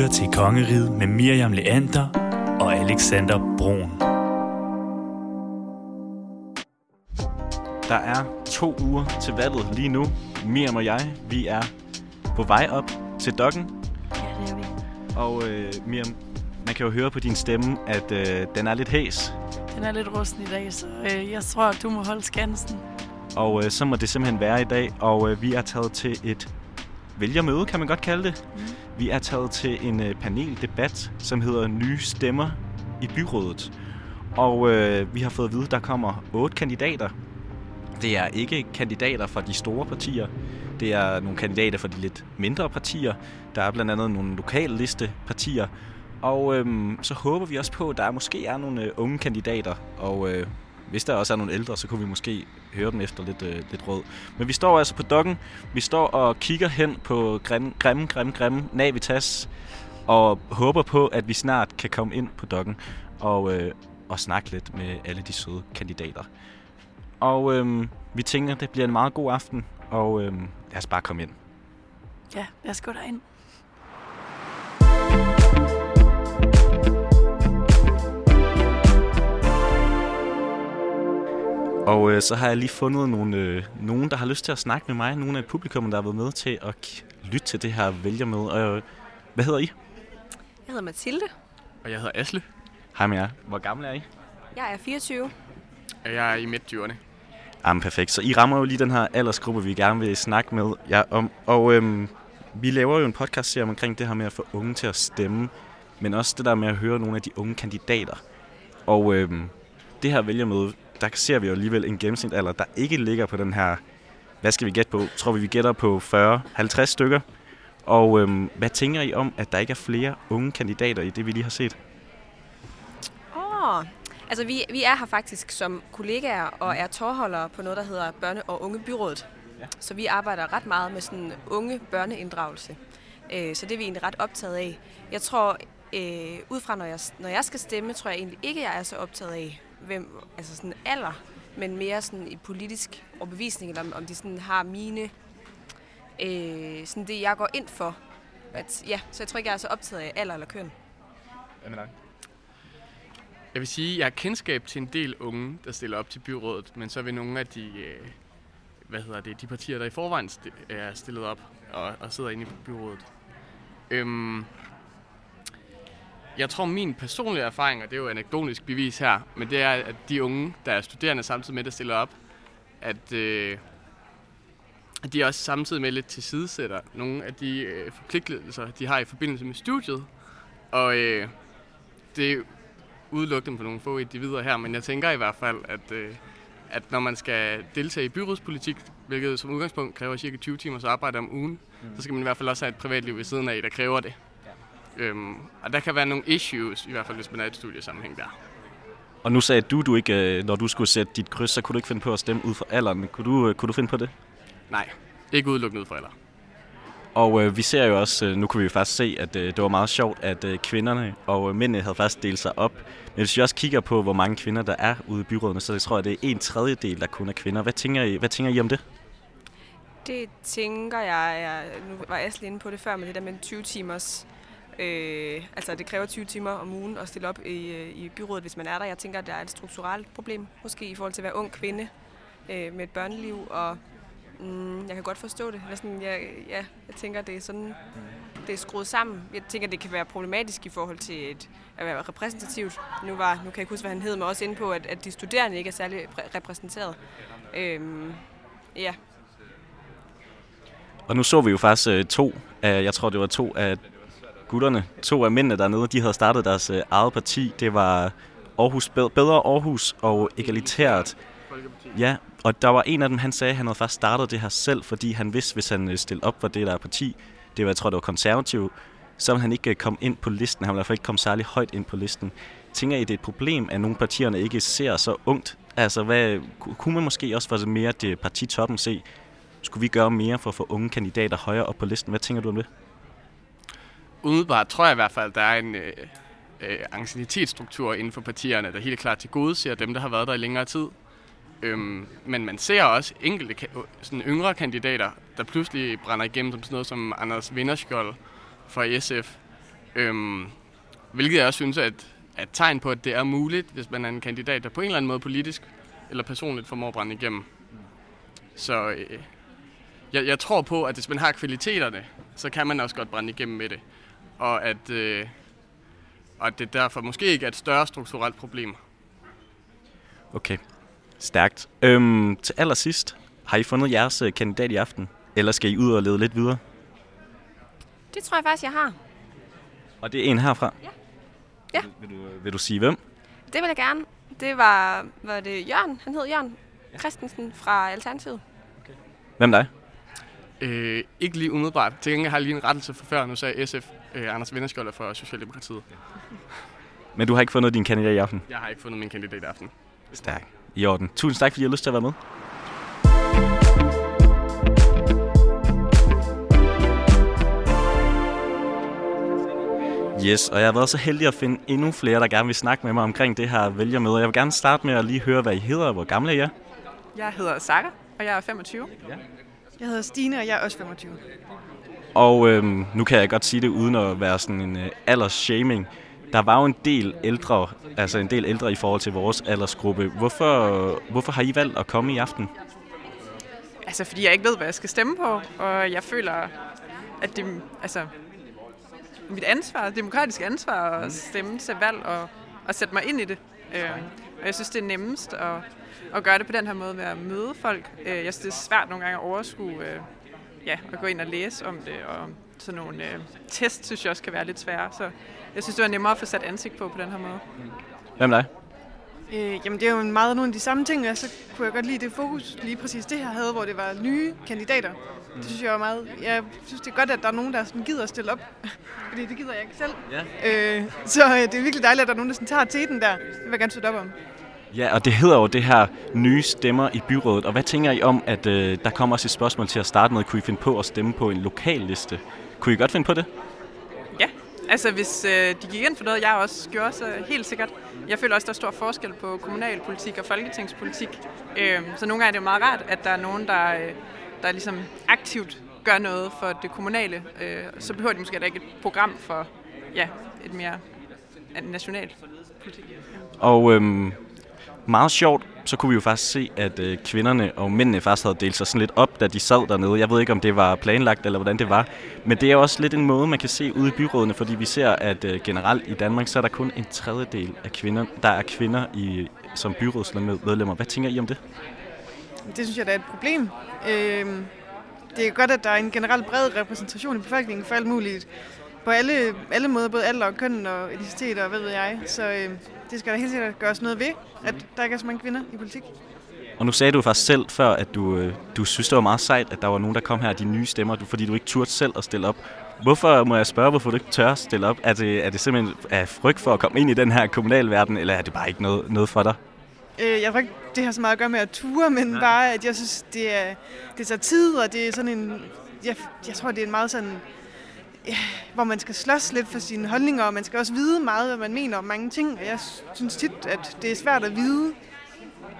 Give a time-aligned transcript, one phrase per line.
[0.00, 2.08] lytter til Kongeriget med Miriam Leander
[2.60, 3.90] og Alexander Brun.
[7.88, 10.06] Der er to uger til valget lige nu.
[10.46, 11.62] Miriam og jeg, vi er
[12.36, 13.70] på vej op til dokken.
[14.14, 14.64] Ja, det er vi.
[15.16, 16.14] Og øh, Miriam,
[16.66, 19.34] man kan jo høre på din stemme, at øh, den er lidt hæs.
[19.74, 22.78] Den er lidt rusten i dag, så øh, jeg tror, at du må holde skansen.
[23.36, 24.90] Og øh, så må det simpelthen være i dag.
[25.00, 26.54] Og øh, vi er taget til et
[27.20, 28.44] vælgermøde, kan man godt kalde det.
[28.56, 28.62] Mm.
[28.98, 32.50] Vi er taget til en øh, paneldebat, som hedder Nye Stemmer
[33.02, 33.72] i Byrådet.
[34.36, 37.08] Og øh, vi har fået at vide, at der kommer otte kandidater.
[38.02, 40.26] Det er ikke kandidater fra de store partier.
[40.80, 43.14] Det er nogle kandidater fra de lidt mindre partier.
[43.54, 45.66] Der er blandt andet nogle lokalliste partier.
[46.22, 49.74] Og øhm, så håber vi også på, at der måske er nogle øh, unge kandidater.
[49.98, 50.46] Og øh,
[50.90, 53.62] hvis der også er nogle ældre, så kunne vi måske høre dem efter lidt, øh,
[53.70, 54.02] lidt råd.
[54.38, 55.38] Men vi står altså på dokken.
[55.74, 59.48] Vi står og kigger hen på grimme, grimme, grimme, grimme Navitas.
[60.06, 62.76] Og håber på, at vi snart kan komme ind på dokken
[63.20, 63.72] og, øh,
[64.08, 66.22] og snakke lidt med alle de søde kandidater.
[67.20, 69.64] Og øh, vi tænker, det bliver en meget god aften.
[69.90, 70.32] Og øh,
[70.70, 71.30] lad os bare komme ind.
[72.34, 73.20] Ja, lad os gå derind.
[81.86, 84.58] Og øh, så har jeg lige fundet nogle, øh, nogen, der har lyst til at
[84.58, 85.16] snakke med mig.
[85.16, 88.52] Nogle af publikum, der har været med til at k- lytte til det her vælgermøde.
[88.52, 88.82] Og, øh,
[89.34, 89.62] hvad hedder I?
[89.62, 89.70] Jeg
[90.72, 91.24] hedder Mathilde.
[91.84, 92.42] Og jeg hedder Asle,
[92.98, 93.28] Hej med jer.
[93.46, 94.02] Hvor gamle er I?
[94.56, 95.30] Jeg er 24.
[96.04, 96.92] og jeg er i midt-20'erne.
[97.66, 98.10] Jamen perfekt.
[98.10, 101.30] Så I rammer jo lige den her aldersgruppe, vi gerne vil snakke med jer om.
[101.46, 102.08] Og øhm,
[102.54, 104.96] vi laver jo en podcast serie omkring det her med at få unge til at
[104.96, 105.48] stemme.
[106.00, 108.14] Men også det der med at høre nogle af de unge kandidater.
[108.86, 109.48] Og øhm,
[110.02, 113.52] det her vælgermøde, der ser vi jo alligevel en gennemsnitsalder, der ikke ligger på den
[113.52, 113.76] her...
[114.40, 115.02] Hvad skal vi gætte på?
[115.16, 116.00] Tror vi, vi gætter på
[116.58, 117.20] 40-50 stykker.
[117.86, 121.26] Og øhm, hvad tænker I om, at der ikke er flere unge kandidater i det,
[121.26, 121.76] vi lige har set?
[123.36, 123.84] Åh, oh,
[124.28, 128.10] altså vi, vi er her faktisk som kollegaer og er tårholdere på noget, der hedder
[128.10, 129.28] Børne- og Unge Byrådet.
[129.60, 129.66] Ja.
[129.80, 132.76] Så vi arbejder ret meget med sådan unge børneinddragelse.
[133.32, 134.78] Øh, så det er vi egentlig ret optaget af.
[135.12, 135.56] Jeg tror,
[135.92, 138.82] øh, ud fra når jeg, når jeg skal stemme, tror jeg egentlig ikke, jeg er
[138.82, 141.22] så optaget af, hvem, altså sådan alder,
[141.56, 145.10] men mere sådan i politisk overbevisning, eller om, de sådan har mine,
[146.22, 147.96] øh, sådan det jeg går ind for.
[148.52, 150.72] At, ja, så jeg tror ikke, jeg er så optaget af alder eller køn.
[151.60, 151.88] Hvad med dig?
[153.54, 156.18] Jeg vil sige, at jeg har kendskab til en del unge, der stiller op til
[156.18, 158.06] byrådet, men så vil nogle af de, øh,
[158.88, 160.30] hvad hedder det, de partier, der i forvejen
[160.68, 161.40] er stillet op
[161.72, 163.06] og, og sidder inde i byrådet.
[163.90, 164.44] Øhm,
[166.38, 169.70] jeg tror, min personlige erfaring, og det er jo anekdotisk bevis her, men det er,
[169.70, 172.10] at de unge, der er studerende samtidig med, der stiller op,
[172.80, 173.58] at, øh,
[175.12, 179.44] de også samtidig med lidt tilsidesætter nogle af de øh, forpligtelser, de har i forbindelse
[179.44, 180.04] med studiet.
[180.72, 181.28] Og øh,
[182.16, 182.42] det er
[183.10, 186.14] udelukkende på nogle få individer her, men jeg tænker i hvert fald, at, øh,
[186.70, 188.76] at når man skal deltage i byrådspolitik,
[189.06, 191.88] hvilket som udgangspunkt kræver cirka 20 timers arbejde om ugen, mm.
[191.96, 194.00] så skal man i hvert fald også have et privatliv ved siden af, der kræver
[194.00, 194.14] det.
[195.00, 197.56] Øhm, og der kan være nogle issues, i hvert fald hvis man er i et
[197.56, 198.38] studiesammenhæng der.
[199.22, 201.74] Og nu sagde du, du ikke, øh, når du skulle sætte dit kryds, så kunne
[201.74, 203.08] du ikke finde på at stemme ud fra alderen.
[203.12, 204.10] Kunne du, øh, kunne du finde på det?
[204.70, 204.88] Nej,
[205.32, 206.08] ikke udelukkende ud for alder.
[207.14, 209.46] Og øh, vi ser jo også, øh, nu kunne vi jo faktisk se, at øh,
[209.46, 212.72] det var meget sjovt, at øh, kvinderne og øh, mændene havde faktisk delt sig op.
[213.06, 215.72] Men hvis vi også kigger på, hvor mange kvinder der er ude i byrådene, så
[215.72, 217.62] jeg tror jeg, det er en tredjedel, der kun er kvinder.
[217.62, 218.84] Hvad tænker I, hvad tænker I om det?
[220.06, 223.32] Det tænker jeg, jeg nu var Asle inde på det før med det der med
[223.42, 224.26] 20 timers,
[224.80, 228.42] øh, altså det kræver 20 timer om ugen at stille op i, øh, i byrådet,
[228.42, 228.84] hvis man er der.
[228.84, 231.52] Jeg tænker, at der er et strukturelt problem, måske i forhold til at være ung
[231.52, 231.88] kvinde
[232.48, 233.78] øh, med et børneliv, og
[234.40, 235.60] mm, jeg kan godt forstå det.
[235.64, 237.74] Eller sådan, jeg, ja, jeg tænker, det er sådan,
[238.46, 239.22] det er skruet sammen.
[239.34, 242.80] Jeg tænker, det kan være problematisk i forhold til et, at være repræsentativt.
[243.06, 244.86] Nu, var, nu kan jeg ikke huske, hvad han hed, men også inde på, at,
[244.86, 246.94] at de studerende ikke er særlig repræsenteret.
[247.56, 248.12] Øhm,
[248.76, 248.94] ja,
[251.08, 253.76] Og nu så vi jo faktisk øh, to af, jeg tror det var to af
[254.50, 257.52] gutterne, to af mændene dernede, de havde startet deres øh, eget parti.
[257.60, 258.12] Det var
[258.58, 261.16] Aarhus, Bedre Aarhus og Egalitært.
[261.98, 264.40] Ja, og der var en af dem, han sagde, at han havde faktisk startet det
[264.40, 267.16] her selv, fordi han vidste, hvis han øh, stillede op for det der parti,
[267.56, 268.72] det var, jeg tror, det var konservativ,
[269.18, 270.64] så ville han ikke øh, komme ind på listen.
[270.64, 272.32] Han ville i hvert fald ikke komme særlig højt ind på listen.
[272.72, 275.58] Tænker I, det er et problem, at nogle partierne ikke ser så ungt?
[275.76, 279.02] Altså, hvad, kunne man måske også for mere det partitoppen se,
[279.62, 282.10] skulle vi gøre mere for at få unge kandidater højere op på listen?
[282.10, 282.66] Hvad tænker du om det?
[284.22, 285.92] Udebart tror jeg i hvert fald, der er en øh,
[286.60, 290.28] øh, anciennitetsstruktur inden for partierne, der helt klart til gode ser dem, der har været
[290.28, 290.86] der i længere tid.
[291.62, 293.66] Øhm, men man ser også enkelte
[294.02, 298.14] sådan yngre kandidater, der pludselig brænder igennem som sådan noget som Anders Vinderskjold
[298.68, 299.36] fra SF.
[299.94, 300.46] Øhm,
[301.12, 302.06] hvilket jeg også synes er et,
[302.36, 304.80] er et tegn på, at det er muligt, hvis man er en kandidat, der på
[304.80, 305.62] en eller anden måde politisk
[306.10, 307.44] eller personligt formår at brænde igennem.
[308.56, 309.18] Så øh,
[310.12, 312.04] jeg, jeg tror på, at hvis man har kvaliteterne,
[312.36, 313.80] så kan man også godt brænde igennem med det.
[314.40, 315.26] Og at, øh,
[316.38, 318.76] og at det derfor måske ikke er et større strukturelt problem.
[320.32, 320.58] Okay,
[321.18, 321.68] stærkt.
[321.82, 325.08] Øhm, til allersidst, har I fundet jeres øh, kandidat i aften?
[325.36, 326.56] Eller skal I ud og lede lidt videre?
[328.14, 328.92] Det tror jeg faktisk, jeg har.
[330.00, 330.74] Og det er en herfra?
[330.82, 330.88] Ja.
[331.74, 331.80] Ja.
[331.80, 332.98] Vil, vil, du, vil du sige hvem?
[333.46, 334.04] Det vil jeg gerne.
[334.40, 336.56] Det var, var det Jørgen, han hed Jørgen
[336.98, 338.40] Christensen fra Alternativet.
[339.38, 339.66] Hvem dig?
[340.60, 341.92] Øh, ikke lige umiddelbart.
[342.00, 343.26] Til gengæld har jeg lige en rettelse for før.
[343.26, 345.82] Nu sagde SF øh, Anders Vinderskjolder fra Socialdemokratiet.
[347.16, 348.42] Men du har ikke fundet din kandidat i aften?
[348.50, 349.70] Jeg har ikke fundet min kandidat i aften.
[350.12, 350.46] Stærk.
[350.74, 351.10] I orden.
[351.16, 352.12] Tusind tak, fordi I har lyst til at være med.
[360.26, 362.86] Yes, og jeg har været så heldig at finde endnu flere, der gerne vil snakke
[362.86, 364.16] med mig omkring det her vælgermøde.
[364.18, 366.38] Jeg vil gerne starte med at lige høre, hvad I hedder og hvor gamle I
[366.38, 366.48] er.
[367.16, 368.86] Jeg hedder Sara, og jeg er 25.
[369.80, 371.12] Jeg hedder Stine, og jeg er også 25.
[372.14, 375.86] Og øhm, nu kan jeg godt sige det uden at være sådan en øh, aldersshaming.
[376.32, 380.08] Der var jo en del ældre, altså en del ældre i forhold til vores aldersgruppe.
[380.08, 382.48] Hvorfor, hvorfor har I valgt at komme i aften?
[383.86, 386.48] Altså, fordi jeg ikke ved, hvad jeg skal stemme på, og jeg føler,
[387.22, 388.06] at det altså,
[389.28, 392.28] mit ansvar, demokratisk ansvar at stemme til valg og,
[392.68, 393.38] og sætte mig ind i det.
[393.74, 393.90] Øh,
[394.40, 395.56] og jeg synes, det er nemmest at,
[396.14, 397.90] at gøre det på den her måde ved at møde folk.
[398.06, 400.00] Øh, jeg synes, det er svært nogle gange at overskue, øh,
[400.66, 403.18] ja, at gå ind og læse om det, og sådan nogle øh,
[403.48, 404.88] test, synes jeg også kan være lidt svære.
[404.98, 405.10] Så
[405.54, 407.38] jeg synes, det var nemmere at få sat ansigt på på den her måde.
[408.16, 408.44] Hvem er dig?
[409.32, 411.72] Øh, jamen, det er jo meget nogle af de samme ting, og så kunne jeg
[411.72, 414.90] godt lide det fokus, lige præcis det her havde, hvor det var nye kandidater.
[415.36, 416.08] Det synes jeg var meget...
[416.22, 418.40] Jeg synes, det er godt, at der er nogen, der sådan gider at stille op,
[419.10, 419.92] fordi det gider jeg ikke selv.
[420.10, 420.78] Ja.
[420.78, 423.00] Øh, så øh, det er virkelig dejligt, at der er nogen, der sådan tager teten
[423.00, 423.16] der.
[423.16, 424.10] Det vil jeg gerne støtte op om.
[424.76, 427.46] Ja, og det hedder jo det her nye stemmer i byrådet.
[427.46, 430.14] Og hvad tænker I om, at øh, der kommer også et spørgsmål til at starte
[430.14, 430.24] med?
[430.24, 432.20] Kunne I finde på at stemme på en lokal liste?
[432.60, 433.24] Kunne I godt finde på det?
[434.20, 434.26] Ja,
[434.68, 437.68] altså hvis øh, de gik ind for noget, jeg også gjorde, så helt sikkert.
[438.08, 441.08] Jeg føler også, der er stor forskel på kommunalpolitik og folketingspolitik.
[441.56, 443.92] Øh, så nogle gange er det jo meget rart, at der er nogen, der, øh,
[444.42, 444.78] der ligesom
[445.08, 447.22] aktivt gør noget for det kommunale.
[447.40, 449.46] Øh, så behøver de måske da ikke et program for
[449.94, 450.08] ja,
[450.44, 450.72] et mere
[451.62, 452.16] nationalt
[452.62, 452.84] politik.
[453.38, 454.12] Og øhm,
[454.90, 458.36] meget sjovt, så kunne vi jo faktisk se, at øh, kvinderne og mændene faktisk havde
[458.40, 459.98] delt sig sådan lidt op, da de sad dernede.
[459.98, 461.86] Jeg ved ikke, om det var planlagt, eller hvordan det var.
[462.24, 464.64] Men det er også lidt en måde, man kan se ude i byrådene, fordi vi
[464.64, 468.28] ser, at øh, generelt i Danmark, så er der kun en tredjedel af kvinder, der
[468.28, 470.74] er kvinder i, som byrådsmedlemmer.
[470.74, 471.36] Hvad tænker I om det?
[472.56, 473.48] Det synes jeg, der er et problem.
[473.90, 474.26] Øh,
[475.16, 478.28] det er godt, at der er en generelt bred repræsentation i befolkningen for alt muligt.
[478.84, 479.12] På alle,
[479.52, 481.98] alle måder, både alder og køn og etnicitet og hvad ved jeg.
[482.06, 482.50] Så øh,
[482.90, 484.12] det skal der helt sikkert gøres noget ved,
[484.44, 485.82] at der ikke er så mange kvinder i politik.
[486.58, 489.20] Og nu sagde du faktisk selv før, at du, øh, du synes, det var meget
[489.20, 491.70] sejt, at der var nogen, der kom her, de nye stemmer, fordi du ikke turde
[491.70, 492.36] selv at stille op.
[492.82, 494.76] Hvorfor, må jeg spørge, hvorfor du ikke tør at stille op?
[494.82, 497.96] Er det, er det simpelthen af frygt for at komme ind i den her kommunalverden,
[497.96, 499.34] eller er det bare ikke noget, noget for dig?
[500.02, 502.20] Øh, jeg tror ikke, det har så meget at gøre med at ture, men Nej.
[502.20, 503.54] bare, at jeg synes, det, er,
[503.98, 505.42] det tager tid, og det er sådan en...
[505.84, 505.96] Jeg,
[506.26, 507.12] jeg tror, det er en meget sådan...
[508.06, 508.16] Ja,
[508.54, 511.48] hvor man skal slås lidt for sine holdninger, og man skal også vide meget, hvad
[511.48, 512.38] man mener om mange ting.
[512.38, 512.58] Og jeg
[512.94, 514.74] synes tit, at det er svært at vide.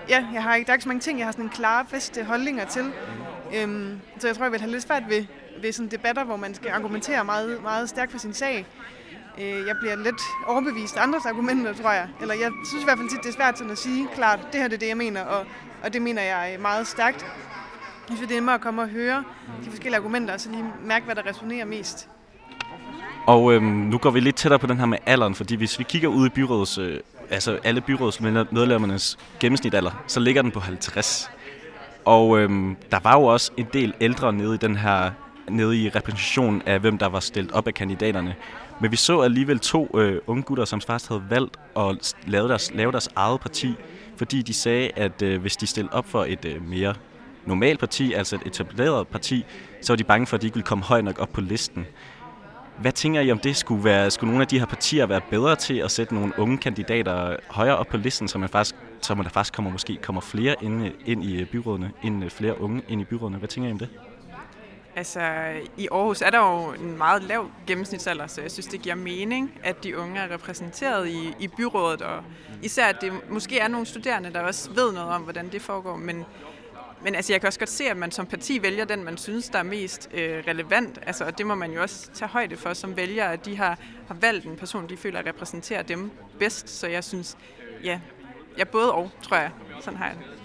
[0.09, 1.87] Ja, jeg har ikke, der er ikke så mange ting, jeg har sådan en klare,
[1.88, 2.92] faste holdninger til.
[3.54, 5.25] Øhm, så jeg tror, jeg vil have lidt svært ved,
[5.62, 8.66] ved sådan debatter, hvor man skal argumentere meget, meget stærkt for sin sag.
[9.38, 12.09] Øh, jeg bliver lidt overbevist af andres argumenter, tror jeg.
[12.20, 14.61] Eller jeg synes i hvert fald tit, det er svært sådan at sige klart, det
[14.61, 15.47] her det er det, jeg mener, og,
[15.82, 17.23] og det mener jeg øh, meget stærkt.
[18.09, 19.25] Jeg synes, det er nemmere at komme og høre
[19.64, 22.09] de forskellige argumenter, og så lige mærke, hvad der resonerer mest.
[23.27, 25.85] Og øhm, nu går vi lidt tættere på den her med alderen, fordi hvis vi
[25.85, 27.00] kigger ud i byrådets, øh,
[27.31, 31.31] altså alle byrådsmedlemmernes gennemsnitsalder, så ligger den på 50.
[32.05, 35.11] Og øhm, der var jo også en del ældre nede i den her
[35.49, 38.35] nede i repræsentationen af, hvem der var stillet op af kandidaterne.
[38.81, 42.71] Men vi så alligevel to øh, unge gutter, som faktisk havde valgt at lave deres,
[42.75, 43.75] lave deres eget parti,
[44.17, 46.95] fordi de sagde, at øh, hvis de stillede op for et øh, mere
[47.47, 49.45] normalt parti, altså et etableret parti,
[49.83, 51.87] så var de bange for, at de ikke ville komme højt nok op på listen.
[52.80, 53.56] Hvad tænker I om det?
[53.56, 56.58] Skulle, være, skulle nogle af de her partier være bedre til at sætte nogle unge
[56.58, 60.20] kandidater højere op på listen, så, man faktisk, så man der faktisk kommer, måske kommer
[60.20, 63.38] flere ind, ind i øh, byrådene, ind øh, flere unge ind i byrådene?
[63.38, 63.88] Hvad tænker I om det?
[64.96, 65.20] Altså,
[65.76, 69.52] i Aarhus er der jo en meget lav gennemsnitsalder, så jeg synes, det giver mening,
[69.62, 72.22] at de unge er repræsenteret i, i byrådet, og
[72.62, 75.96] især at det måske er nogle studerende, der også ved noget om, hvordan det foregår,
[75.96, 76.25] men
[77.04, 79.49] men altså, jeg kan også godt se, at man som parti vælger den, man synes,
[79.49, 80.99] der er mest øh, relevant.
[81.07, 83.78] Altså, og det må man jo også tage højde for som vælger, at de har,
[84.09, 86.71] har valgt en person, de føler repræsenterer dem bedst.
[86.71, 87.37] Så jeg synes,
[87.85, 88.00] ja,
[88.59, 89.50] ja både og, tror jeg.
[89.80, 90.40] Sådan har jeg det.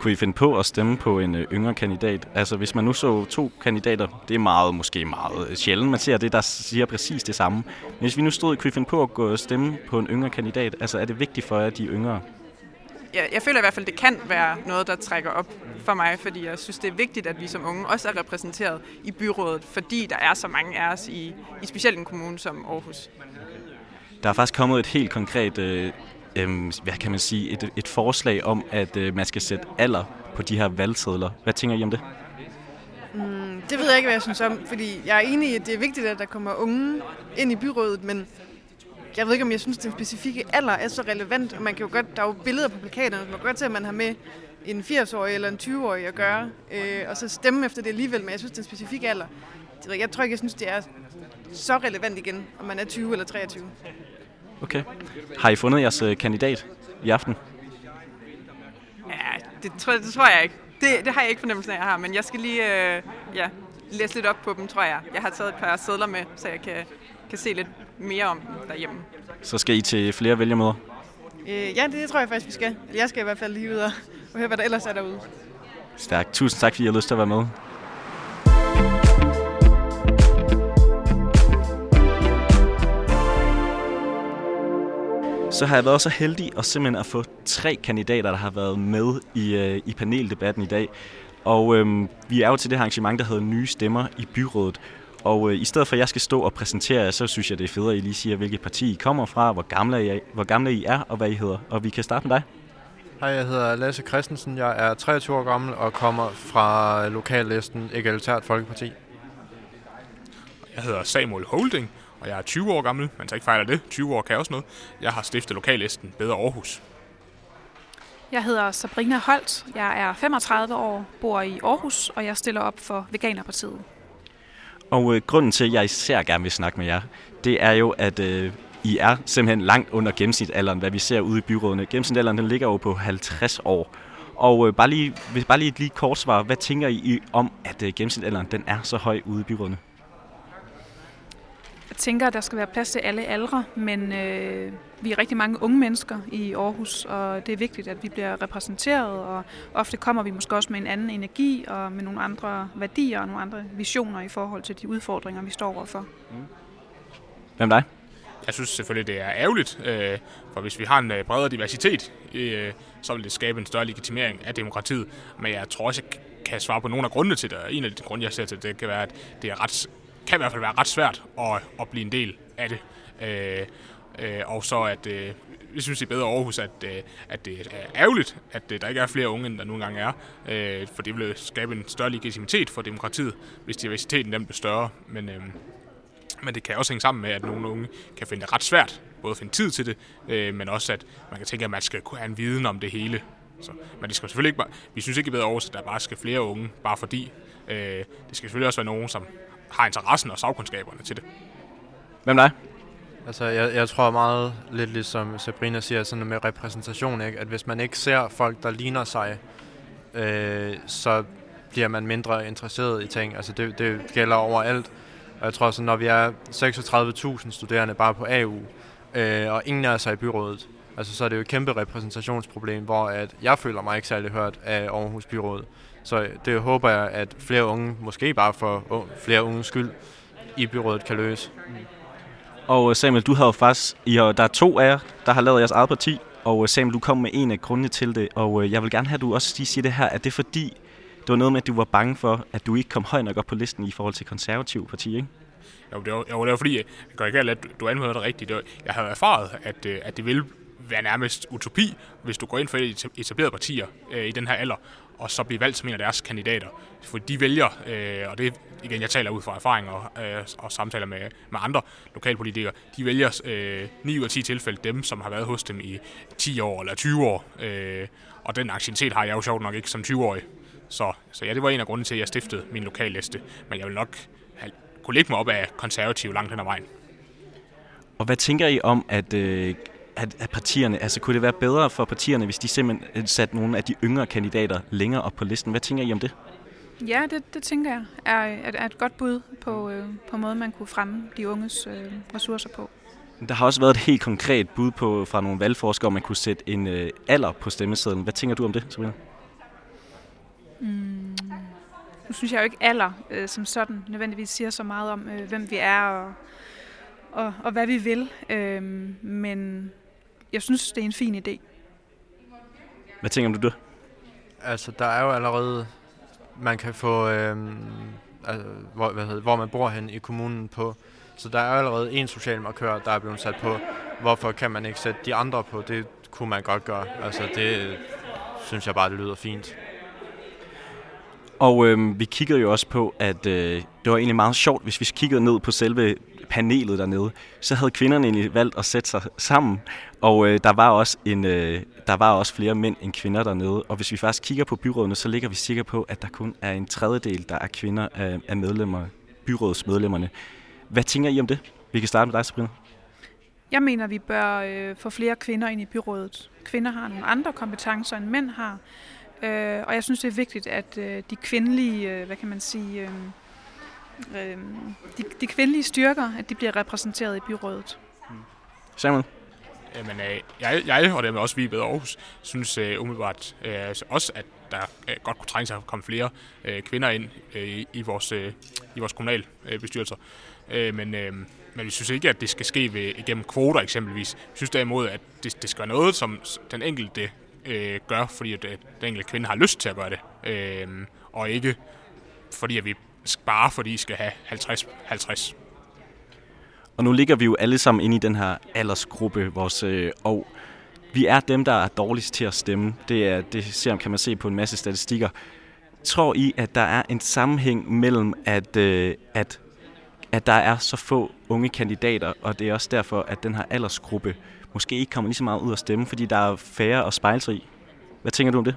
[0.00, 2.28] Kunne I finde på at stemme på en øh, yngre kandidat?
[2.34, 6.00] Altså hvis man nu så to kandidater, det er meget, måske meget øh, sjældent, man
[6.00, 7.56] ser det, der siger præcis det samme.
[7.82, 10.06] Men hvis vi nu stod, kunne I finde på at gå og stemme på en
[10.06, 10.76] yngre kandidat?
[10.80, 12.20] Altså er det vigtigt for jer, at de er yngre?
[13.14, 15.52] Jeg, jeg føler i hvert fald, det kan være noget, der trækker op
[15.84, 18.80] for mig, fordi jeg synes, det er vigtigt, at vi som unge også er repræsenteret
[19.04, 22.64] i byrådet, fordi der er så mange af os i, i specielt en kommune som
[22.68, 23.10] Aarhus.
[24.22, 25.92] Der er faktisk kommet et helt konkret, øh,
[26.36, 30.04] øh, hvad kan man sige, et, et forslag om, at øh, man skal sætte alder
[30.34, 31.30] på de her valgsedler.
[31.44, 32.00] Hvad tænker I om det?
[33.14, 35.66] Mm, det ved jeg ikke, hvad jeg synes om, fordi jeg er enig i, at
[35.66, 37.02] det er vigtigt, at der kommer unge
[37.36, 38.26] ind i byrådet, men
[39.16, 41.52] jeg ved ikke, om jeg synes, at den specifikke alder er så relevant.
[41.52, 43.64] Og man kan jo godt, der er jo billeder på plakaterne, man kan godt se,
[43.64, 44.14] at man har med
[44.64, 48.30] en 80-årig eller en 20-årig at gøre, øh, og så stemme efter det alligevel, men
[48.30, 49.26] jeg synes, den specifikke alder,
[49.98, 50.80] jeg tror ikke, jeg synes, det er
[51.52, 53.64] så relevant igen, om man er 20 eller 23.
[54.62, 54.82] Okay.
[55.38, 56.66] Har I fundet jeres øh, kandidat
[57.04, 57.34] i aften?
[59.08, 59.14] Ja,
[59.62, 60.54] det tror, det tror jeg ikke.
[60.80, 63.02] Det, det har jeg ikke fornemmelsen af, jeg har, men jeg skal lige øh,
[63.34, 63.48] ja,
[63.90, 65.00] læse lidt op på dem, tror jeg.
[65.14, 66.84] Jeg har taget et par sædler med, så jeg kan,
[67.30, 67.66] kan se lidt
[67.98, 68.96] mere om derhjemme.
[69.42, 70.74] Så skal I til flere vælgermøder?
[71.48, 72.76] Øh, ja, det tror jeg faktisk, vi skal.
[72.94, 73.90] Jeg skal i hvert fald lige ud og,
[74.32, 75.20] og høre, hvad der ellers er derude.
[75.96, 76.32] Stærkt.
[76.32, 77.46] Tusind tak, fordi I har lyst til at være med.
[85.50, 88.78] Så har jeg været så heldig at simpelthen at få tre kandidater, der har været
[88.78, 90.88] med i, øh, i paneldebatten i dag.
[91.44, 94.80] Og øhm, vi er jo til det her arrangement, der hedder Nye Stemmer i Byrådet.
[95.24, 97.58] Og øh, i stedet for, at jeg skal stå og præsentere jer, så synes jeg,
[97.58, 100.08] det er federe, at I lige siger, hvilket parti I kommer fra, hvor gamle I
[100.08, 101.58] er, hvor gamle I er og hvad I hedder.
[101.70, 102.42] Og vi kan starte med dig.
[103.20, 104.58] Hej, jeg hedder Lasse Christensen.
[104.58, 108.92] Jeg er 23 år gammel og kommer fra lokallisten Egalitært Folkeparti.
[110.76, 111.90] Jeg hedder Samuel Holding,
[112.20, 113.08] og jeg er 20 år gammel.
[113.18, 113.80] Man tager ikke fejl af det.
[113.90, 114.66] 20 år kan også noget.
[115.00, 116.82] Jeg har stiftet lokallisten Bedre Aarhus.
[118.32, 119.64] Jeg hedder Sabrina Holt.
[119.74, 123.78] Jeg er 35 år, bor i Aarhus, og jeg stiller op for Veganerpartiet.
[124.90, 127.00] Og øh, grunden til, at jeg især gerne vil snakke med jer,
[127.44, 128.52] det er jo, at øh,
[128.84, 131.86] I er simpelthen langt under gennemsnitsalderen, hvad vi ser ude i byrådene.
[131.86, 133.94] Gennemsnitsalderen den ligger jo på 50 år.
[134.36, 137.52] Og øh, bare, lige, hvis bare lige et lige kort svar, hvad tænker I om,
[137.64, 139.76] at øh, gennemsnitsalderen den er så høj ude i byrådene?
[141.88, 145.36] Jeg tænker, at der skal være plads til alle aldre, men øh, vi er rigtig
[145.36, 149.42] mange unge mennesker i Aarhus, og det er vigtigt, at vi bliver repræsenteret, og
[149.74, 153.26] ofte kommer vi måske også med en anden energi og med nogle andre værdier og
[153.26, 156.00] nogle andre visioner i forhold til de udfordringer, vi står overfor.
[156.00, 156.46] Mm.
[157.56, 157.82] Hvem dig?
[158.46, 160.18] Jeg synes selvfølgelig, det er ærgerligt, øh,
[160.52, 162.72] for hvis vi har en øh, bredere diversitet, øh,
[163.02, 165.08] så vil det skabe en større legitimering af demokratiet.
[165.38, 167.58] Men jeg tror også, jeg kan svare på nogle af grundene til det.
[167.70, 169.88] En af de grunde, jeg ser til det, kan være, at det er ret,
[170.26, 172.78] kan i hvert fald være ret svært at, at blive en del af det.
[173.22, 173.66] Øh,
[174.18, 175.34] øh, og så at øh,
[175.74, 178.88] vi synes det er bedre Aarhus, at, øh, at det er ærgerligt, at øh, der
[178.88, 180.12] ikke er flere unge, end der nogle gange er.
[180.48, 184.88] Øh, for det ville skabe en større legitimitet for demokratiet, hvis diversiteten den blev større.
[185.08, 185.42] Men, øh,
[186.42, 189.02] men det kan også hænge sammen med, at nogle unge kan finde det ret svært,
[189.22, 189.96] både at finde tid til det,
[190.28, 192.80] øh, men også at man kan tænke, at man skal kunne have en viden om
[192.80, 193.22] det hele.
[193.60, 195.82] Så, men det skal selvfølgelig ikke bare, vi synes ikke i bedre Aarhus, at der
[195.82, 197.32] bare skal flere unge, bare fordi.
[197.68, 199.26] Øh, det skal selvfølgelig også være nogen, som
[199.74, 201.24] har interessen og sagkundskaberne til det.
[202.24, 202.48] Hvem er
[203.26, 207.40] Altså, jeg, jeg tror meget lidt ligesom Sabrina siger, sådan med repræsentation, ikke?
[207.40, 209.38] at hvis man ikke ser folk, der ligner sig,
[210.14, 211.24] øh, så
[211.70, 213.36] bliver man mindre interesseret i ting.
[213.36, 214.92] Altså, det, det gælder overalt.
[215.40, 218.58] Og jeg tror, så når vi er 36.000 studerende bare på AU,
[219.14, 222.84] øh, og ingen er sig i byrådet, altså, så er det jo et kæmpe repræsentationsproblem,
[222.84, 225.64] hvor at jeg føler mig ikke særlig hørt af Aarhus Byråd.
[226.02, 229.90] Så det håber jeg, at flere unge, måske bare for flere unges skyld,
[230.56, 231.50] i byrådet kan løse.
[232.66, 235.32] Og øh, Samuel, du har jo faktisk, I har, der er to af jer, der
[235.32, 238.14] har lavet jeres eget parti, og øh, Samuel, du kom med en af grundene til
[238.14, 240.24] det, og øh, jeg vil gerne have, at du også lige siger det her, at
[240.24, 240.76] det er fordi,
[241.20, 243.36] det var noget med, at du var bange for, at du ikke kom højt nok
[243.36, 245.28] op på listen i forhold til konservativ parti, ikke?
[245.92, 246.84] Jo, det var, jo, det var fordi, jeg
[247.16, 248.48] gør ikke at du anvender det rigtigt.
[248.48, 250.44] Det var, jeg havde erfaret, at, at det ville
[250.88, 254.54] være nærmest utopi, hvis du går ind for et etableret partier øh, i den her
[254.54, 254.76] alder,
[255.18, 256.68] og så blive valgt som en af deres kandidater.
[257.02, 260.72] For de vælger, øh, og det igen, jeg taler ud fra erfaring og, øh, og
[260.72, 261.82] samtaler med, med andre
[262.14, 265.80] lokalpolitikere, de vælger øh, 9 ud af 10 tilfælde dem, som har været hos dem
[265.80, 265.98] i
[266.38, 267.44] 10 år eller 20 år.
[267.60, 268.08] Øh,
[268.44, 270.42] og den aktivitet har jeg jo sjovt nok ikke som 20-årig.
[270.88, 273.40] Så, så ja, det var en af grunden til, at jeg stiftede min lokalliste.
[273.70, 274.16] Men jeg vil nok
[274.56, 274.72] have,
[275.04, 276.84] kunne lægge mig op af konservativ langt hen ad vejen.
[278.18, 279.74] Og hvad tænker I om, at øh,
[280.16, 280.98] af, af partierne?
[281.02, 284.26] Altså kunne det være bedre for partierne, hvis de simpelthen satte nogle af de yngre
[284.26, 285.70] kandidater længere op på listen?
[285.70, 286.34] Hvad tænker I om det?
[287.06, 290.58] Ja, det, det tænker jeg er, er, er et godt bud på, øh, på måden,
[290.58, 292.90] man kunne fremme de unges øh, ressourcer på.
[293.48, 296.36] Der har også været et helt konkret bud på fra nogle valgforskere, om man kunne
[296.36, 298.22] sætte en øh, alder på stemmesedlen.
[298.22, 299.12] Hvad tænker du om det, Sabrina?
[300.80, 301.36] Mm.
[302.28, 305.48] Nu synes jeg jo ikke alder øh, som sådan nødvendigvis siger så meget om, øh,
[305.48, 306.32] hvem vi er og,
[307.32, 308.30] og, og hvad vi vil.
[308.50, 308.82] Øh,
[309.22, 309.90] men
[310.54, 311.58] jeg synes, det er en fin idé.
[313.20, 313.74] Hvad tænker du det?
[314.62, 315.86] Altså, der er jo allerede,
[316.60, 317.56] man kan få, øh,
[318.46, 320.94] altså, hvor, hvad hedder, hvor man bor hen i kommunen på.
[321.36, 323.78] Så der er jo allerede en social markør, der er blevet sat på.
[324.20, 325.82] Hvorfor kan man ikke sætte de andre på?
[325.82, 327.06] Det kunne man godt gøre.
[327.22, 327.98] Altså, det
[328.66, 329.76] synes jeg bare, det lyder fint.
[331.64, 335.00] Og øh, vi kiggede jo også på, at øh, det var egentlig meget sjovt, hvis
[335.00, 336.16] vi kiggede ned på selve
[336.48, 337.30] panelet dernede,
[337.60, 339.80] så havde kvinderne egentlig valgt at sætte sig sammen,
[340.20, 343.82] og øh, der var også en øh, der var også flere mænd end kvinder dernede.
[343.82, 346.54] Og hvis vi faktisk kigger på byrådene, så ligger vi sikre på, at der kun
[346.60, 349.04] er en tredjedel, der er kvinder af, af medlemmer,
[349.46, 350.30] byrådsmedlemmerne.
[350.88, 351.58] Hvad tænker I om det?
[351.92, 352.68] Vi kan starte med dig, Sabrina.
[353.72, 356.50] Jeg mener, vi bør øh, få flere kvinder ind i byrådet.
[356.64, 358.78] Kvinder har nogle andre kompetencer, end mænd har.
[359.44, 362.60] Øh, og jeg synes, det er vigtigt, at øh, de kvindelige, øh, hvad kan man
[362.60, 363.10] sige, øh,
[364.50, 364.58] øh,
[365.18, 367.98] de, de kvindelige styrker, at de bliver repræsenteret i byrådet.
[368.96, 369.24] Samuel?
[369.94, 373.94] Jamen, øh, jeg, jeg og dermed også vi i Bedre Aarhus synes øh, umiddelbart øh,
[374.08, 376.30] også, at der øh, godt kunne trænge sig at komme flere
[376.64, 378.52] øh, kvinder ind øh, i, vores, øh,
[378.96, 380.16] i vores kommunalbestyrelser.
[380.70, 381.32] Øh, men, øh,
[381.74, 384.34] men vi synes ikke, at det skal ske ved, igennem kvoter eksempelvis.
[384.34, 387.30] Vi synes derimod, at det, det skal være noget, som den enkelte
[387.66, 390.18] øh, gør, fordi at, at den enkelte kvinde har lyst til at gøre det.
[390.50, 390.88] Øh,
[391.32, 391.76] og ikke
[392.52, 392.94] fordi at vi
[393.46, 395.54] bare fordi I skal have 50-50.
[396.96, 400.46] Og nu ligger vi jo alle sammen inde i den her aldersgruppe, vores, øh, og
[401.12, 402.94] vi er dem, der er dårligst til at stemme.
[403.08, 405.28] Det, er, det ser, kan man se på en masse statistikker.
[406.04, 409.60] Tror I, at der er en sammenhæng mellem, at, øh, at,
[410.32, 413.62] at der er så få unge kandidater, og det er også derfor, at den her
[413.70, 414.36] aldersgruppe
[414.74, 417.40] måske ikke kommer lige så meget ud at stemme, fordi der er færre at spejle
[417.40, 417.68] sig i?
[418.22, 418.76] Hvad tænker du om det?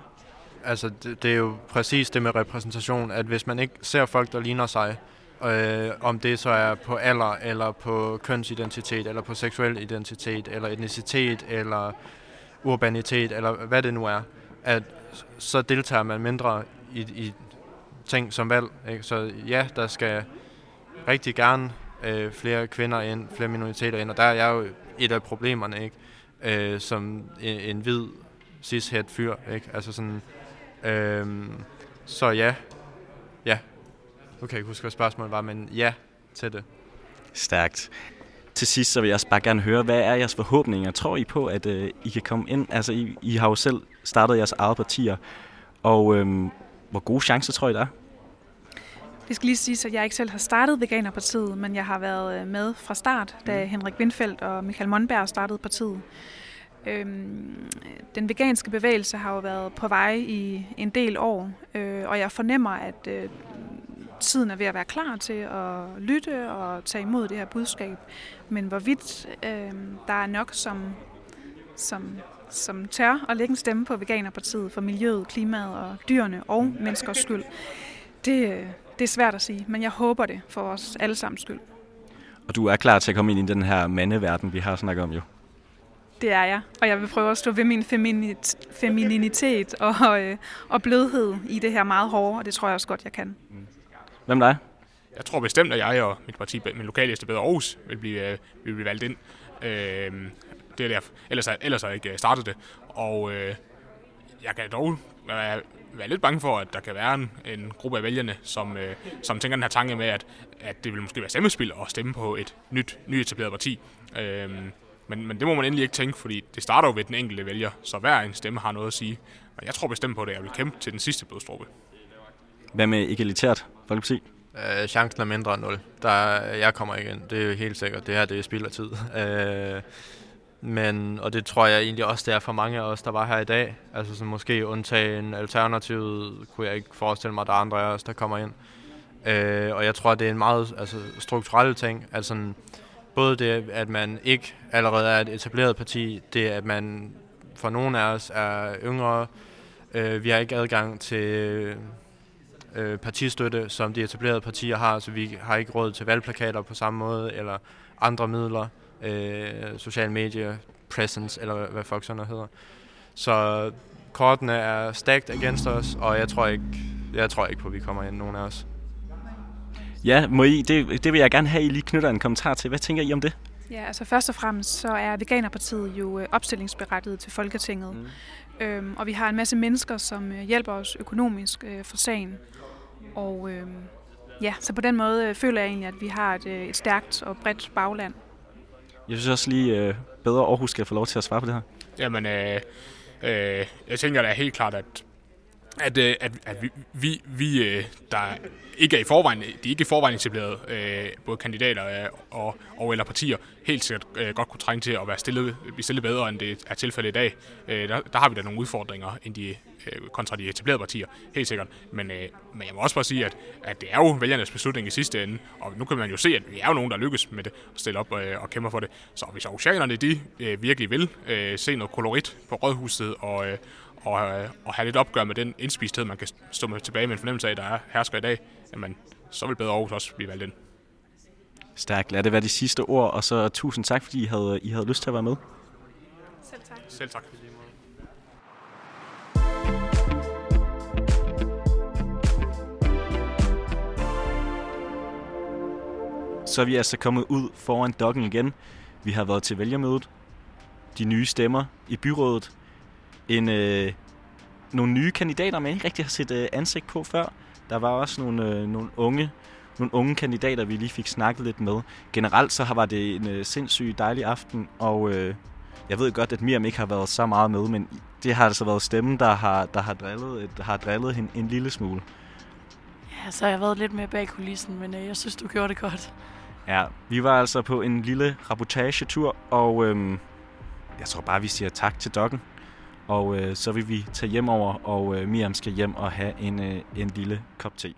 [0.64, 4.32] Altså, det, det er jo præcis det med repræsentation, at hvis man ikke ser folk,
[4.32, 4.98] der ligner sig,
[5.46, 10.70] øh, om det så er på alder, eller på kønsidentitet, eller på seksuel identitet, eller
[10.70, 11.92] etnicitet, eller
[12.64, 14.22] urbanitet, eller hvad det nu er,
[14.64, 14.84] at
[15.38, 17.34] så deltager man mindre i, i
[18.06, 18.66] ting som valg.
[18.90, 19.04] Ikke?
[19.04, 20.24] Så ja, der skal
[21.08, 24.66] rigtig gerne øh, flere kvinder ind, flere minoriteter ind, og der er jeg jo
[25.00, 25.96] et af problemerne, ikke?
[26.74, 28.08] Øh, som en, en hvid
[28.64, 29.70] cis fyr, ikke?
[29.74, 30.22] Altså sådan,
[30.84, 31.48] øh,
[32.06, 32.56] så ja,
[33.46, 33.58] ja,
[34.42, 35.94] nu kan jeg ikke huske, hvad spørgsmålet var, men ja
[36.34, 36.64] til det.
[37.34, 37.90] Stærkt.
[38.54, 40.92] Til sidst så vil jeg også bare gerne høre, hvad er jeres forhåbninger?
[40.92, 42.68] Tror I på, at øh, I kan komme ind?
[42.70, 45.18] Altså, I, I har jo selv startet jeres eget partier,
[45.84, 46.46] og øh,
[46.90, 47.88] hvor gode chancer tror I, der er?
[49.28, 52.42] Det skal lige sige, at jeg ikke selv har startet Veganerpartiet, men jeg har været
[52.42, 53.70] øh, med fra start, da mm.
[53.70, 56.02] Henrik Windfeldt og Michael Monberg startede partiet.
[56.86, 57.72] Øhm,
[58.16, 62.32] den veganske bevægelse har jo været på vej i en del år, øh, og jeg
[62.32, 63.30] fornemmer, at øh,
[64.20, 67.98] tiden er ved at være klar til at lytte og tage imod det her budskab.
[68.50, 69.72] Men hvorvidt øh,
[70.08, 70.84] der er nok, som,
[71.76, 72.18] som,
[72.50, 77.18] som tør at lægge en stemme på Veganerpartiet for miljøet, klimaet og dyrene og menneskers
[77.18, 77.44] skyld,
[78.26, 78.68] det,
[79.00, 81.60] det er svært at sige, men jeg håber det for os alle sammen skyld.
[82.48, 85.04] Og du er klar til at komme ind i den her mandeverden, vi har snakket
[85.04, 85.22] om jo?
[86.22, 87.84] Det er jeg, og jeg vil prøve at stå ved min
[88.72, 90.38] femininitet og, øh,
[90.70, 93.36] og blødhed i det her meget hårde, og det tror jeg også godt, jeg kan.
[94.26, 94.56] Hvem der er?
[95.18, 98.38] Jeg tror bestemt, at jeg og mit parti, min lokaliste Bedre Aarhus, vil blive, øh,
[98.64, 99.16] vil blive valgt ind.
[99.62, 100.12] Øh,
[100.78, 102.56] det er der, ellers, ellers har jeg ikke startet det.
[102.90, 103.56] Og øh,
[104.44, 105.62] jeg kan dog være,
[105.94, 108.96] være lidt bange for, at der kan være en, en gruppe af vælgerne, som, øh,
[109.24, 110.26] som tænker den her tanke med, at,
[110.60, 113.80] at det vil måske være stemmespil at stemme på et nyt, nyetableret parti.
[114.20, 114.50] Øh,
[115.08, 117.46] men, men det må man endelig ikke tænke, fordi det starter jo ved den enkelte
[117.46, 119.20] vælger, så hver en stemme har noget at sige.
[119.56, 121.66] Men jeg tror bestemt på det, jeg vil kæmpe til den sidste blodstråbe.
[122.74, 124.24] Hvad med egalitært folkeparti?
[124.56, 125.80] Øh, chancen er mindre end 0.
[126.02, 128.08] Der, jeg kommer ikke ind, det er jo helt sikkert.
[128.08, 128.90] Det her det er spild af tid.
[129.18, 129.82] Øh,
[130.62, 133.26] men, og det tror jeg egentlig også, det er for mange af os, der var
[133.26, 133.78] her i dag.
[133.94, 137.94] Altså så måske undtagen alternativet, kunne jeg ikke forestille mig, at der er andre af
[137.94, 138.52] os, der kommer ind.
[139.26, 142.06] Øh, og jeg tror, det er en meget altså, strukturel ting.
[142.12, 142.54] Altså,
[143.16, 147.14] både det, at man ikke allerede er et etableret parti, det at man
[147.56, 149.28] for nogle af os er yngre,
[149.94, 151.76] øh, vi har ikke adgang til
[152.76, 156.74] øh, partistøtte, som de etablerede partier har, så vi har ikke råd til valgplakater på
[156.74, 157.58] samme måde, eller
[158.02, 158.68] andre midler,
[159.02, 160.58] øh, sociale medier,
[160.90, 162.48] presence, eller hvad, fuck sådan noget hedder.
[163.16, 163.72] Så
[164.14, 166.64] kortene er stacked against os, og jeg tror ikke,
[167.14, 168.68] jeg tror ikke på, at vi kommer ind, nogen af os.
[170.04, 172.68] Ja, må I, det, det vil jeg gerne have, I lige knytter en kommentar til.
[172.70, 173.38] Hvad tænker I om det?
[173.72, 177.96] Ja, altså først og fremmest så er Veganerpartiet jo øh, opstillingsberettiget til Folketinget.
[177.96, 178.66] Mm.
[178.66, 182.38] Øhm, og vi har en masse mennesker, som øh, hjælper os økonomisk øh, for sagen.
[183.16, 183.68] Og øh,
[184.42, 187.24] ja, så på den måde øh, føler jeg egentlig, at vi har et, et stærkt
[187.24, 188.14] og bredt bagland.
[189.10, 191.54] Jeg synes også lige, øh, bedre Aarhus skal få lov til at svare på det
[191.54, 191.62] her.
[192.00, 192.62] Jamen, øh,
[193.24, 195.04] øh, jeg tænker da helt klart, at
[195.80, 198.38] at, øh, at, at vi, vi, vi øh, der
[198.78, 202.58] ikke er i forvejen, de er ikke i forvejen etableret, øh, både kandidater øh, og,
[202.78, 206.04] og eller partier, helt sikkert øh, godt kunne trænge til at være stillet, blive stillet
[206.04, 207.36] bedre, end det er tilfældet i dag.
[207.68, 209.50] Øh, der, der har vi da nogle udfordringer end de,
[209.88, 211.68] øh, kontra de etablerede partier, helt sikkert.
[211.92, 214.88] Men, øh, men jeg må også bare sige, at, at det er jo vælgernes beslutning
[214.88, 216.98] i sidste ende, og nu kan man jo se, at vi er jo nogen, der
[216.98, 218.90] lykkes med det, at stille op øh, og kæmpe for det.
[219.16, 223.58] Så hvis oceanerne de øh, virkelig vil øh, se noget kolorit på rådhuset og, øh,
[224.08, 227.14] og, øh, og have lidt opgør med den indspisthed, man kan stå med tilbage med
[227.14, 228.38] en fornemmelse af, der er hersker i dag,
[228.74, 228.98] jamen,
[229.32, 230.52] så vil bedre Aarhus også blive valgt ind.
[231.76, 232.12] Stærkt.
[232.12, 234.86] Lad det være de sidste ord, og så tusind tak, fordi I havde, I havde
[234.86, 235.36] lyst til at være med.
[236.44, 236.80] Selv tak.
[236.88, 237.24] Selv tak.
[246.46, 248.54] Så er vi altså kommet ud foran dokken igen.
[249.04, 250.10] Vi har været til vælgermødet.
[250.98, 252.52] De nye stemmer i byrådet.
[253.30, 253.94] En, øh,
[254.72, 257.34] nogle nye kandidater, man ikke rigtig har set øh, ansigt på før.
[257.70, 259.32] Der var også nogle, øh, nogle unge
[259.80, 261.82] nogle unge kandidater, vi lige fik snakket lidt med.
[262.14, 265.36] Generelt så var det en øh, sindssygt dejlig aften, og øh,
[265.90, 267.88] jeg ved godt, at Miriam ikke har været så meget med, men
[268.24, 271.48] det har altså været stemmen, der har, der har drillet, der har drillet hende en
[271.48, 272.02] lille smule.
[273.26, 275.68] Ja, så har jeg været lidt mere bag kulissen, men øh, jeg synes, du gjorde
[275.68, 276.14] det godt.
[276.68, 280.18] Ja, vi var altså på en lille rapportagetur, og øh,
[281.00, 282.42] jeg tror bare, vi siger tak til Dokken.
[283.08, 286.34] Og øh, så vil vi tage hjem over, og øh, Miriam skal hjem og have
[286.40, 287.94] en, øh, en lille kop te.